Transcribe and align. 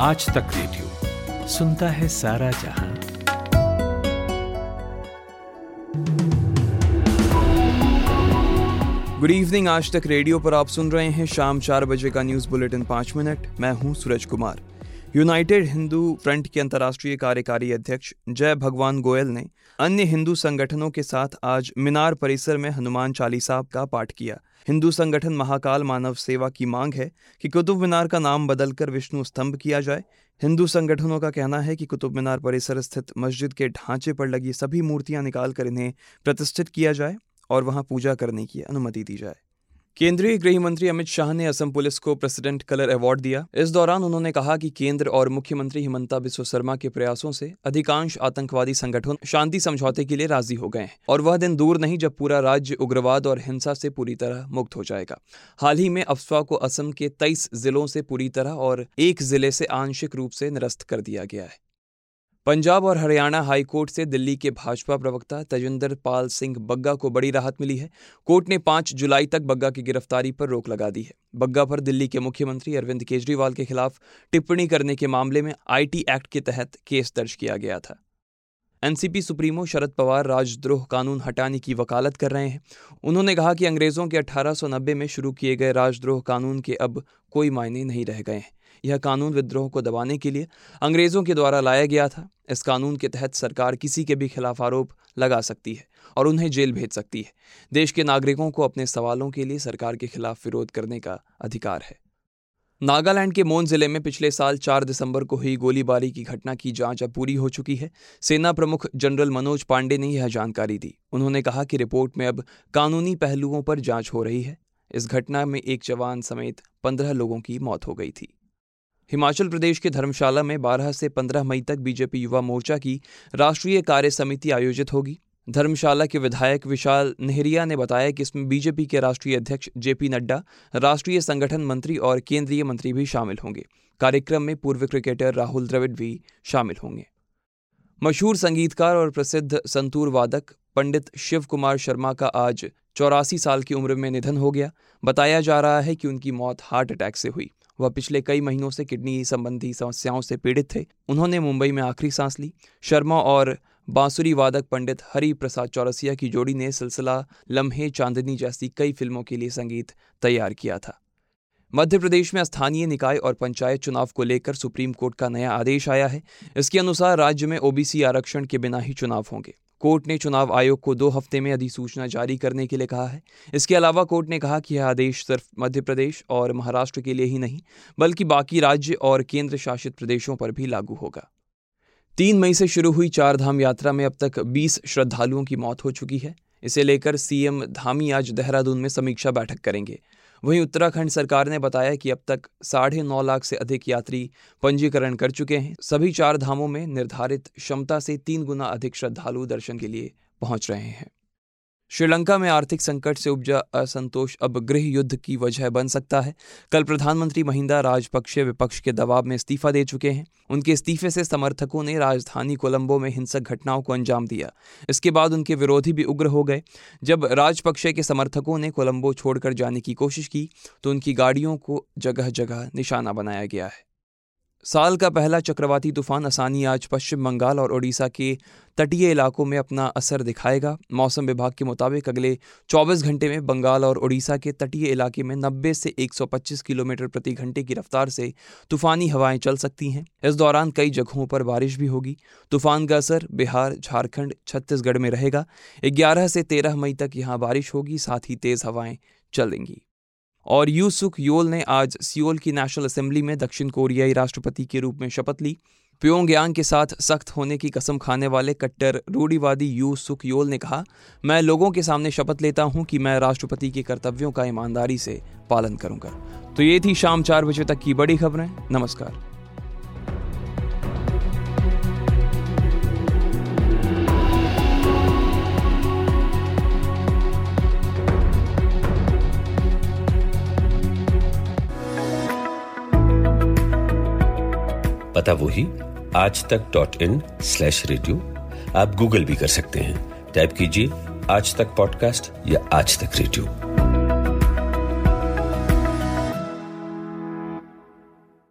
आज 0.00 0.24
तक 0.26 0.50
रेडियो 0.54 1.46
सुनता 1.48 1.88
है 1.90 2.08
सारा 2.08 2.50
जहाँ। 2.50 2.88
गुड 9.20 9.30
इवनिंग 9.30 9.68
आज 9.68 9.90
तक 9.92 10.06
रेडियो 10.06 10.38
पर 10.38 10.54
आप 10.54 10.66
सुन 10.68 10.90
रहे 10.92 11.08
हैं 11.10 11.26
शाम 11.26 11.60
चार 11.60 11.84
बजे 11.84 12.10
का 12.10 12.22
न्यूज़ 12.22 12.48
बुलेटिन 12.48 12.84
पाँच 12.84 13.12
मिनट। 13.16 13.46
मैं 13.60 13.72
हूँ 13.72 13.94
सूरज 13.94 14.24
कुमार। 14.24 14.60
यूनाइटेड 15.16 15.64
हिंदू 15.64 15.98
फ्रंट 16.22 16.46
के 16.46 16.60
अंतर्राष्ट्रीय 16.60 17.16
कार्यकारी 17.16 17.70
अध्यक्ष 17.72 18.12
जय 18.28 18.54
भगवान 18.54 19.00
गोयल 19.00 19.26
ने 19.26 19.44
अन्य 19.78 20.04
हिंदू 20.04 20.34
संगठनों 20.34 20.90
के 20.90 21.02
साथ 21.02 21.36
आज 21.44 21.72
मीनार 21.78 22.14
परिसर 22.14 22.56
में 22.56 22.68
हनुमान 22.70 23.12
चालीसा 23.12 23.60
का 23.72 23.84
पाठ 23.84 24.12
किया। 24.12 24.38
हिंदू 24.68 24.90
संगठन 24.90 25.32
महाकाल 25.32 25.82
मानव 25.82 26.14
सेवा 26.14 26.48
की 26.48 26.66
मांग 26.66 26.94
है 26.94 27.10
कि 27.40 27.48
कुतुब 27.48 27.80
मीनार 27.80 28.08
का 28.08 28.18
नाम 28.18 28.48
बदलकर 28.48 28.90
विष्णु 28.90 29.24
स्तंभ 29.24 29.56
किया 29.56 29.80
जाए। 29.80 30.04
हिंदू 30.42 30.66
संगठनों 30.66 31.20
का 31.20 31.30
कहना 31.30 31.60
है 31.60 31.76
कि 31.76 31.86
कुतुब 31.86 32.16
मीनार 32.16 32.40
परिसर 32.40 32.80
स्थित 32.80 33.12
मस्जिद 33.18 33.52
के 33.52 33.68
ढांचे 33.68 34.12
पर 34.12 34.28
लगी 34.28 34.52
सभी 34.52 34.82
मूर्तियाँ 34.82 35.22
निकालकर 35.22 35.66
इन्हें 35.66 35.92
प्रतिष्ठित 36.26 36.68
किया 36.68 36.92
जाए 36.92 37.16
और 37.50 37.64
वहाँ 37.64 37.82
पूजा 37.82 38.14
करने 38.14 38.46
की 38.46 38.62
अनुमति 38.62 39.04
दी 39.04 39.16
जाए। 39.16 39.36
केंद्रीय 39.98 40.36
गृह 40.38 40.58
मंत्री 40.60 40.88
अमित 40.88 41.06
शाह 41.06 41.32
ने 41.32 41.46
असम 41.46 41.70
पुलिस 41.70 41.98
को 41.98 42.14
प्रेसिडेंट 42.14 42.62
कलर 42.62 42.88
अवार्ड 42.88 43.20
दिया। 43.20 43.44
इस 43.54 43.70
दौरान 43.70 44.04
उन्होंने 44.04 44.32
कहा 44.32 44.56
कि 44.56 44.70
केंद्र 44.70 45.08
और 45.08 45.28
मुख्यमंत्री 45.28 45.80
हिमंता 45.82 46.18
बिस्व 46.18 46.44
शर्मा 46.44 46.76
के 46.76 46.88
प्रयासों 46.88 47.32
से 47.32 47.52
अधिकांश 47.66 48.18
आतंकवादी 48.18 48.74
संगठन 48.74 49.16
शांति 49.26 49.60
समझौते 49.60 50.04
के 50.04 50.16
लिए 50.16 50.26
राज़ी 50.26 50.54
हो 50.54 50.68
गए 50.68 50.80
हैं 50.80 50.96
और 51.08 51.20
वह 51.20 51.36
दिन 51.36 51.56
दूर 51.56 51.78
नहीं 51.78 51.98
जब 51.98 52.16
पूरा 52.16 52.40
राज्य 52.40 52.74
उग्रवाद 52.76 53.26
और 53.26 53.38
हिंसा 53.38 53.74
से 53.74 53.90
पूरी 53.90 54.14
तरह 54.14 54.46
मुक्त 54.50 54.76
हो 54.76 54.84
जाएगा। 54.84 55.20
हाल 55.60 55.78
ही 55.78 55.88
में 55.88 56.02
अफवाह 56.04 56.42
को 56.42 56.54
असम 56.56 56.92
के 56.92 57.08
तेईस 57.08 57.48
जिलों 57.56 57.86
से 57.86 58.02
पूरी 58.02 58.28
तरह 58.28 58.66
और 58.66 58.86
एक 58.98 59.22
ज़िले 59.22 59.50
से 59.50 59.64
आंशिक 59.76 60.16
रूप 60.16 60.30
से 60.30 60.50
निरस्त 60.50 60.82
कर 60.82 61.00
दिया 61.00 61.24
गया 61.24 61.42
है। 61.42 61.56
पंजाब 62.48 62.84
और 62.84 62.98
हरियाणा 62.98 63.40
हाई 63.42 63.62
कोर्ट 63.62 63.90
से 63.90 64.04
दिल्ली 64.06 64.36
के 64.36 64.50
भाजपा 64.50 64.96
प्रवक्ता 64.96 65.42
तजिंदर 65.42 65.94
पाल 65.94 66.28
सिंह 66.28 66.56
बग्गा 66.58 66.94
को 66.94 67.10
बड़ी 67.10 67.30
राहत 67.30 67.60
मिली 67.60 67.76
है। 67.76 67.90
कोर्ट 68.26 68.48
ने 68.48 68.58
पाँच 68.58 68.92
जुलाई 68.94 69.26
तक 69.26 69.42
बग्गा 69.42 69.70
की 69.70 69.82
गिरफ्तारी 69.82 70.32
पर 70.32 70.48
रोक 70.48 70.68
लगा 70.68 70.90
दी 70.90 71.02
है। 71.02 71.14
बग्गा 71.34 71.64
पर 71.64 71.80
दिल्ली 71.80 72.08
के 72.08 72.20
मुख्यमंत्री 72.20 72.76
अरविंद 72.76 73.04
केजरीवाल 73.04 73.54
के 73.54 73.64
खिलाफ 73.64 73.98
टिप्पणी 74.32 74.66
करने 74.66 74.96
के 74.96 75.06
मामले 75.06 75.42
में 75.42 75.54
आईटी 75.68 76.04
एक्ट 76.10 76.26
के 76.26 76.40
तहत 76.40 76.78
केस 76.86 77.12
दर्ज 77.16 77.34
किया 77.34 77.56
गया 77.56 77.78
था। 77.78 78.02
एनसीपी 78.82 79.22
सुप्रीमो 79.22 79.64
शरद 79.66 79.90
पवार 79.90 80.26
राजद्रोह 80.26 80.84
कानून 80.84 81.20
हटाने 81.20 81.58
की 81.58 81.74
वकालत 81.74 82.16
कर 82.16 82.30
रहे 82.30 82.48
हैं। 82.48 82.60
उन्होंने 83.04 83.34
कहा 83.34 83.54
कि 83.54 83.66
अंग्रेज़ों 83.66 84.06
के 84.08 84.16
1890 84.16 84.94
में 84.94 85.06
शुरू 85.06 85.32
किए 85.32 85.56
गए 85.56 85.72
राजद्रोह 85.72 86.20
कानून 86.20 86.60
के 86.60 86.74
अब 86.74 87.02
कोई 87.30 87.50
मायने 87.50 87.84
नहीं 87.84 88.04
रह 88.04 88.22
गए 88.22 88.36
हैं। 88.36 88.50
यह 88.84 88.98
कानून 88.98 89.34
विद्रोह 89.34 89.68
को 89.68 89.82
दबाने 89.82 90.18
के 90.18 90.30
लिए 90.30 90.48
अंग्रेज़ों 90.82 91.22
के 91.22 91.34
द्वारा 91.34 91.60
लाया 91.60 91.86
गया 91.86 92.08
था। 92.08 92.28
इस 92.50 92.62
कानून 92.62 92.96
के 92.96 93.08
तहत 93.08 93.34
सरकार 93.34 93.76
किसी 93.76 94.04
के 94.04 94.14
भी 94.14 94.28
खिलाफ 94.28 94.62
आरोप 94.62 94.92
लगा 95.18 95.40
सकती 95.40 95.74
है 95.74 95.86
और 96.16 96.26
उन्हें 96.26 96.50
जेल 96.50 96.72
भेज 96.72 96.92
सकती 96.92 97.22
है। 97.22 97.32
देश 97.72 97.92
के 97.92 98.04
नागरिकों 98.04 98.50
को 98.50 98.62
अपने 98.62 98.86
सवालों 98.86 99.30
के 99.30 99.44
लिए 99.44 99.58
सरकार 99.58 99.96
के 99.96 100.06
खिलाफ 100.06 100.46
विरोध 100.46 100.70
करने 100.70 101.00
का 101.00 101.20
अधिकार 101.40 101.82
है। 101.82 102.07
नागालैंड 102.82 103.32
के 103.32 103.42
मोन 103.44 103.66
ज़िले 103.66 103.86
में 103.88 104.02
पिछले 104.02 104.30
साल 104.30 104.58
4 104.58 104.84
दिसंबर 104.84 105.24
को 105.24 105.36
हुई 105.36 105.56
गोलीबारी 105.56 106.10
की 106.10 106.22
घटना 106.22 106.54
की 106.54 106.72
जाँच 106.72 107.02
अब 107.02 107.12
पूरी 107.12 107.34
हो 107.34 107.48
चुकी 107.48 107.74
है। 107.76 107.90
सेना 108.22 108.52
प्रमुख 108.52 108.86
जनरल 108.94 109.30
मनोज 109.30 109.62
पांडे 109.62 109.98
ने 109.98 110.08
यह 110.08 110.28
जानकारी 110.28 110.78
दी। 110.78 110.94
उन्होंने 111.12 111.42
कहा 111.42 111.64
कि 111.64 111.76
रिपोर्ट 111.76 112.18
में 112.18 112.26
अब 112.26 112.44
कानूनी 112.74 113.14
पहलुओं 113.16 113.62
पर 113.62 113.80
जाँच 113.80 114.10
हो 114.14 114.22
रही 114.22 114.42
है। 114.42 114.56
इस 114.94 115.06
घटना 115.06 115.44
में 115.46 115.60
एक 115.60 115.84
जवान 115.84 116.20
समेत 116.20 116.62
पंद्रह 116.84 117.12
लोगों 117.12 117.40
की 117.40 117.58
मौत 117.58 117.86
हो 117.86 117.94
गई 117.94 118.10
थी। 118.10 118.34
हिमाचल 119.10 119.48
प्रदेश 119.48 119.78
के 119.78 119.90
धर्मशाला 119.90 120.42
में 120.42 120.60
12 120.62 120.92
से 120.92 121.08
15 121.08 121.42
मई 121.42 121.60
तक 121.60 121.78
बीजेपी 121.78 122.18
युवा 122.18 122.40
मोर्चा 122.40 122.78
की 122.78 123.00
राष्ट्रीय 123.34 123.82
कार्य 123.82 124.10
समिति 124.10 124.50
आयोजित 124.50 124.92
होगी। 124.92 125.18
धर्मशाला 125.50 126.06
के 126.06 126.18
विधायक 126.18 126.66
विशाल 126.66 127.14
नेहरिया 127.20 127.64
ने 127.64 127.76
बताया 127.76 128.10
कि 128.10 128.22
इसमें 128.22 128.48
बीजेपी 128.48 128.86
के 128.86 129.00
राष्ट्रीय 129.00 129.36
अध्यक्ष 129.36 129.68
जेपी 129.76 130.08
नड्डा, 130.08 130.42
राष्ट्रीय 130.74 131.20
संगठन 131.20 131.60
मंत्री 131.60 131.96
और 131.96 132.20
केंद्रीय 132.20 132.64
मंत्री 132.64 132.92
भी 132.92 133.06
शामिल 133.06 133.36
होंगे। 133.44 133.66
कार्यक्रम 134.00 134.42
में 134.42 134.56
पूर्व 134.56 134.86
क्रिकेटर 134.86 135.34
राहुल 135.34 135.68
द्रविड़ 135.68 135.92
भी 135.92 136.20
शामिल 136.44 136.76
होंगे। 136.84 137.06
मशहूर 138.02 138.36
संगीतकार 138.36 138.96
और 138.96 139.10
प्रसिद्ध 139.10 139.60
संतूर 139.66 140.08
वादक 140.08 140.42
पंडित 140.76 141.10
शिव 141.18 141.44
कुमार 141.44 141.76
शर्मा 141.76 142.12
का 142.12 142.26
आज 142.26 142.70
चौरासी 142.96 143.38
साल 143.38 143.62
की 143.62 143.74
उम्र 143.74 143.94
में 143.94 144.10
निधन 144.10 144.36
हो 144.36 144.50
गया। 144.50 144.70
बताया 145.04 145.40
जा 145.40 145.60
रहा 145.60 145.80
है 145.80 145.96
कि 145.96 146.08
उनकी 146.08 146.32
मौत 146.32 146.58
हार्ट 146.62 146.92
अटैक 146.92 147.16
से 147.16 147.28
हुई। 147.28 147.50
वह 147.80 147.88
पिछले 147.88 148.22
कई 148.22 148.40
महीनों 148.40 148.70
से 148.70 148.84
किडनी 148.84 149.24
संबंधी 149.24 149.74
समस्याओं 149.74 150.20
से 150.20 150.36
पीड़ित 150.36 150.74
थे। 150.74 150.86
उन्होंने 151.08 151.40
मुंबई 151.40 151.72
में 151.72 151.82
आखिरी 151.82 152.10
सांस 152.10 152.40
ली। 152.40 152.52
शर्मा 152.82 153.20
और 153.20 153.58
बांसुरी 153.90 154.32
वादक 154.32 154.64
पंडित 154.64 155.02
हरि 155.14 155.32
प्रसाद 155.32 155.68
चौरसिया 155.68 156.14
की 156.14 156.28
जोड़ी 156.28 156.54
ने 156.54 156.72
सिलसिला 156.72 157.24
लम्हे 157.50 157.90
चांदनी 157.90 158.36
जैसी 158.36 158.68
कई 158.68 158.92
फ़िल्मों 158.92 159.22
के 159.22 159.36
लिए 159.36 159.50
संगीत 159.50 159.92
तैयार 160.22 160.54
किया 160.54 160.78
था। 160.78 161.00
मध्य 161.74 161.98
प्रदेश 161.98 162.34
में 162.34 162.44
स्थानीय 162.44 162.86
निकाय 162.86 163.16
और 163.16 163.34
पंचायत 163.34 163.80
चुनाव 163.80 164.08
को 164.14 164.22
लेकर 164.22 164.54
सुप्रीम 164.54 164.92
कोर्ट 164.92 165.14
का 165.14 165.28
नया 165.28 165.50
आदेश 165.50 165.88
आया 165.88 166.06
है। 166.06 166.22
इसके 166.56 166.78
अनुसार 166.78 167.18
राज्य 167.18 167.46
में 167.46 167.58
ओबीसी 167.58 168.02
आरक्षण 168.02 168.44
के 168.44 168.58
बिना 168.58 168.78
ही 168.78 168.94
चुनाव 168.94 169.26
होंगे। 169.32 169.54
कोर्ट 169.80 170.06
ने 170.06 170.18
चुनाव 170.18 170.52
आयोग 170.52 170.80
को 170.80 170.94
दो 170.94 171.08
हफ़्ते 171.08 171.40
में 171.40 171.52
अधिसूचना 171.52 172.06
जारी 172.06 172.36
करने 172.36 172.66
के 172.66 172.76
लिए 172.76 172.86
कहा 172.86 173.08
है। 173.08 173.22
इसके 173.54 173.74
अलावा 173.74 174.04
कोर्ट 174.04 174.28
ने 174.28 174.38
कहा 174.38 174.60
कि 174.60 174.74
यह 174.74 174.86
आदेश 174.86 175.26
सिर्फ़ 175.26 175.44
मध्य 175.58 175.80
प्रदेश 175.80 176.24
और 176.30 176.52
महाराष्ट्र 176.52 177.00
के 177.00 177.14
लिए 177.14 177.26
ही 177.26 177.38
नहीं, 177.38 177.60
बल्कि 177.98 178.24
बाकी 178.24 178.60
राज्य 178.60 178.94
और 178.94 179.22
केंद्र 179.22 179.56
शासित 179.56 179.96
प्रदेशों 179.96 180.36
पर 180.36 180.50
भी 180.50 180.66
लागू 180.66 180.94
होगा। 180.94 181.30
तीन 182.18 182.38
मई 182.38 182.54
से 182.54 182.66
शुरू 182.66 182.92
हुई 182.92 183.08
चार 183.08 183.36
धाम 183.36 183.60
यात्रा 183.60 183.92
में 183.92 184.04
अब 184.04 184.14
तक 184.20 184.38
20 184.40 184.80
श्रद्धालुओं 184.86 185.44
की 185.44 185.56
मौत 185.56 185.84
हो 185.84 185.90
चुकी 185.90 186.18
है। 186.18 186.34
इसे 186.62 186.82
लेकर 186.82 187.16
सीएम 187.16 187.64
धामी 187.64 188.10
आज 188.10 188.30
देहरादून 188.30 188.78
में 188.78 188.88
समीक्षा 188.88 189.30
बैठक 189.30 189.58
करेंगे। 189.58 190.00
वहीं 190.44 190.60
उत्तराखंड 190.60 191.10
सरकार 191.10 191.48
ने 191.48 191.58
बताया 191.58 191.94
कि 191.94 192.10
अब 192.10 192.18
तक 192.28 192.40
साढ़े 192.62 193.02
नौ 193.02 193.22
लाख 193.22 193.44
से 193.44 193.56
अधिक 193.56 193.88
यात्री 193.88 194.30
पंजीकरण 194.62 195.14
कर 195.14 195.30
चुके 195.30 195.56
हैं। 195.56 195.76
सभी 195.80 196.12
चार 196.12 196.36
धामों 196.36 196.68
में 196.68 196.86
निर्धारित 196.86 197.48
क्षमता 197.56 198.00
से 198.00 198.16
तीन 198.16 198.44
गुना 198.44 198.64
अधिक 198.64 198.96
श्रद्धालु 198.96 199.46
दर्शन 199.46 199.78
के 199.78 199.86
लिए 199.86 200.12
पहुँच 200.40 200.70
रहे 200.70 200.88
हैं। 200.88 201.10
श्रीलंका 201.90 202.38
में 202.38 202.48
आर्थिक 202.48 202.82
संकट 202.82 203.18
से 203.18 203.30
उपजा 203.30 203.58
असंतोष 203.58 204.36
अब 204.42 204.58
गृह 204.58 204.80
युद्ध 204.80 205.16
की 205.16 205.36
वजह 205.36 205.70
बन 205.70 205.86
सकता 205.86 206.20
है। 206.20 206.34
कल 206.72 206.82
प्रधानमंत्री 206.82 207.42
महिंदा 207.44 207.80
राजपक्षे 207.80 208.44
विपक्ष 208.44 208.80
के 208.80 208.92
दबाव 208.92 209.22
में 209.22 209.34
इस्तीफा 209.36 209.70
दे 209.70 209.84
चुके 209.84 210.10
हैं। 210.10 210.26
उनके 210.50 210.72
इस्तीफे 210.72 211.10
से 211.10 211.24
समर्थकों 211.24 211.82
ने 211.82 211.98
राजधानी 211.98 212.54
कोलंबो 212.54 212.98
में 212.98 213.10
हिंसक 213.10 213.40
घटनाओं 213.40 213.82
को 213.82 213.92
अंजाम 213.92 214.26
दिया। 214.26 214.52
इसके 214.90 215.10
बाद 215.10 215.32
उनके 215.32 215.54
विरोधी 215.54 215.92
भी 215.92 216.04
उग्र 216.04 216.26
हो 216.26 216.44
गए। 216.44 216.62
जब 217.04 217.24
राजपक्षे 217.24 217.92
के 217.92 218.02
समर्थकों 218.02 218.58
ने 218.58 218.70
कोलंबो 218.70 219.14
छोड़कर 219.14 219.52
जाने 219.52 219.80
की 219.80 219.94
कोशिश 219.94 220.28
की 220.28 220.48
तो 220.82 220.90
उनकी 220.90 221.12
गाड़ियों 221.12 221.56
को 221.56 221.86
जगह 221.98 222.30
जगह 222.30 222.70
निशाना 222.74 223.12
बनाया 223.12 223.46
गया 223.46 223.66
है। 223.66 223.87
साल 224.64 224.96
का 224.96 225.08
पहला 225.10 225.38
चक्रवाती 225.40 225.90
तूफ़ान 225.92 226.26
आसानी 226.26 226.64
आज 226.64 226.86
पश्चिम 226.86 227.24
बंगाल 227.24 227.60
और 227.60 227.72
ओडिशा 227.72 228.08
के 228.08 228.36
तटीय 228.78 229.10
इलाकों 229.10 229.44
में 229.44 229.56
अपना 229.58 229.86
असर 229.86 230.22
दिखाएगा। 230.22 230.76
मौसम 230.92 231.26
विभाग 231.26 231.52
के 231.52 231.64
मुताबिक 231.64 232.08
अगले 232.08 232.38
24 232.70 233.02
घंटे 233.02 233.28
में 233.28 233.46
बंगाल 233.46 233.84
और 233.84 233.98
ओडिशा 233.98 234.36
के 234.36 234.52
तटीय 234.52 234.86
इलाके 234.86 235.22
में 235.22 235.34
90 235.36 235.74
से 235.74 235.94
125 235.98 236.62
किलोमीटर 236.62 237.06
प्रति 237.06 237.32
घंटे 237.32 237.62
की 237.62 237.74
रफ्तार 237.74 238.08
से 238.08 238.32
तूफानी 238.70 239.08
हवाएँ 239.08 239.38
चल 239.38 239.56
सकती 239.56 239.90
हैं। 239.90 240.06
इस 240.24 240.34
दौरान 240.34 240.70
कई 240.70 240.90
जगहों 240.90 241.26
पर 241.26 241.42
बारिश 241.42 241.78
भी 241.78 241.86
होगी। 241.86 242.16
तूफ़ान 242.50 242.86
का 242.86 242.96
असर 242.96 243.28
बिहार, 243.32 243.74
झारखंड, 243.74 244.34
छत्तीसगढ़ 244.46 244.98
में 244.98 245.10
रहेगा। 245.10 245.46
ग्यारह 245.84 246.28
से 246.28 246.42
तेरह 246.42 246.76
मई 246.76 246.94
तक 246.94 247.10
यहाँ 247.16 247.38
बारिश 247.38 247.74
होगी, 247.74 247.98
साथ 247.98 248.30
ही 248.30 248.36
तेज 248.36 248.62
हवाएँ 248.64 248.98
चलेंगी। 249.32 249.82
और 250.48 250.70
यू 250.70 250.90
सुक 250.90 251.14
योल 251.20 251.48
ने 251.48 251.62
आज 251.62 251.96
सियोल 252.02 252.38
की 252.38 252.52
नेशनल 252.52 252.84
असेंबली 252.84 253.22
में 253.22 253.38
दक्षिण 253.38 253.70
कोरियाई 253.70 254.12
राष्ट्रपति 254.12 254.64
के 254.64 254.80
रूप 254.80 254.98
में 255.00 255.08
शपथ 255.08 255.42
ली। 255.42 255.56
प्योंगयांग 256.00 256.54
के 256.54 256.62
साथ 256.62 256.86
सख्त 257.00 257.30
होने 257.30 257.58
की 257.58 257.70
कसम 257.70 257.98
खाने 257.98 258.26
वाले 258.26 258.54
कट्टर 258.54 259.02
रूढ़ीवादी 259.10 259.66
यू 259.66 259.96
सुक 259.96 260.24
योल 260.24 260.48
ने 260.48 260.58
कहा, 260.58 260.84
मैं 261.24 261.42
लोगों 261.42 261.70
के 261.70 261.82
सामने 261.82 262.10
शपथ 262.10 262.42
लेता 262.42 262.62
हूँ 262.62 262.84
कि 262.84 262.98
मैं 262.98 263.18
राष्ट्रपति 263.20 263.70
के 263.70 263.82
कर्तव्यों 263.82 264.32
का 264.32 264.44
ईमानदारी 264.44 264.98
से 264.98 265.22
पालन 265.50 265.76
करूँगा। 265.76 266.10
तो 266.56 266.62
ये 266.62 266.80
थी 266.80 266.94
शाम 266.94 267.22
चार 267.22 267.44
बजे 267.44 267.64
तक 267.64 267.78
की 267.78 267.94
बड़ी 267.94 268.16
खबरें। 268.16 268.50
नमस्कार। 268.70 269.27
पता 285.18 285.32
वही 285.32 285.66
Aaj 286.16 286.44
Tak 286.48 286.58
dot 286.72 287.02
in 287.02 287.22
slash 287.40 287.86
radio 287.86 288.16
आप 288.76 288.94
गूगल 288.94 289.24
भी 289.24 289.36
कर 289.36 289.46
सकते 289.46 289.80
हैं। 289.80 290.24
टाइप 290.34 290.52
कीजिए, 290.52 290.90
आज 291.30 291.54
तक 291.56 291.66
पॉडकास्ट 291.66 292.32
या 292.46 292.68
आज 292.72 292.98
तक 292.98 293.16
रेडियो 293.16 293.57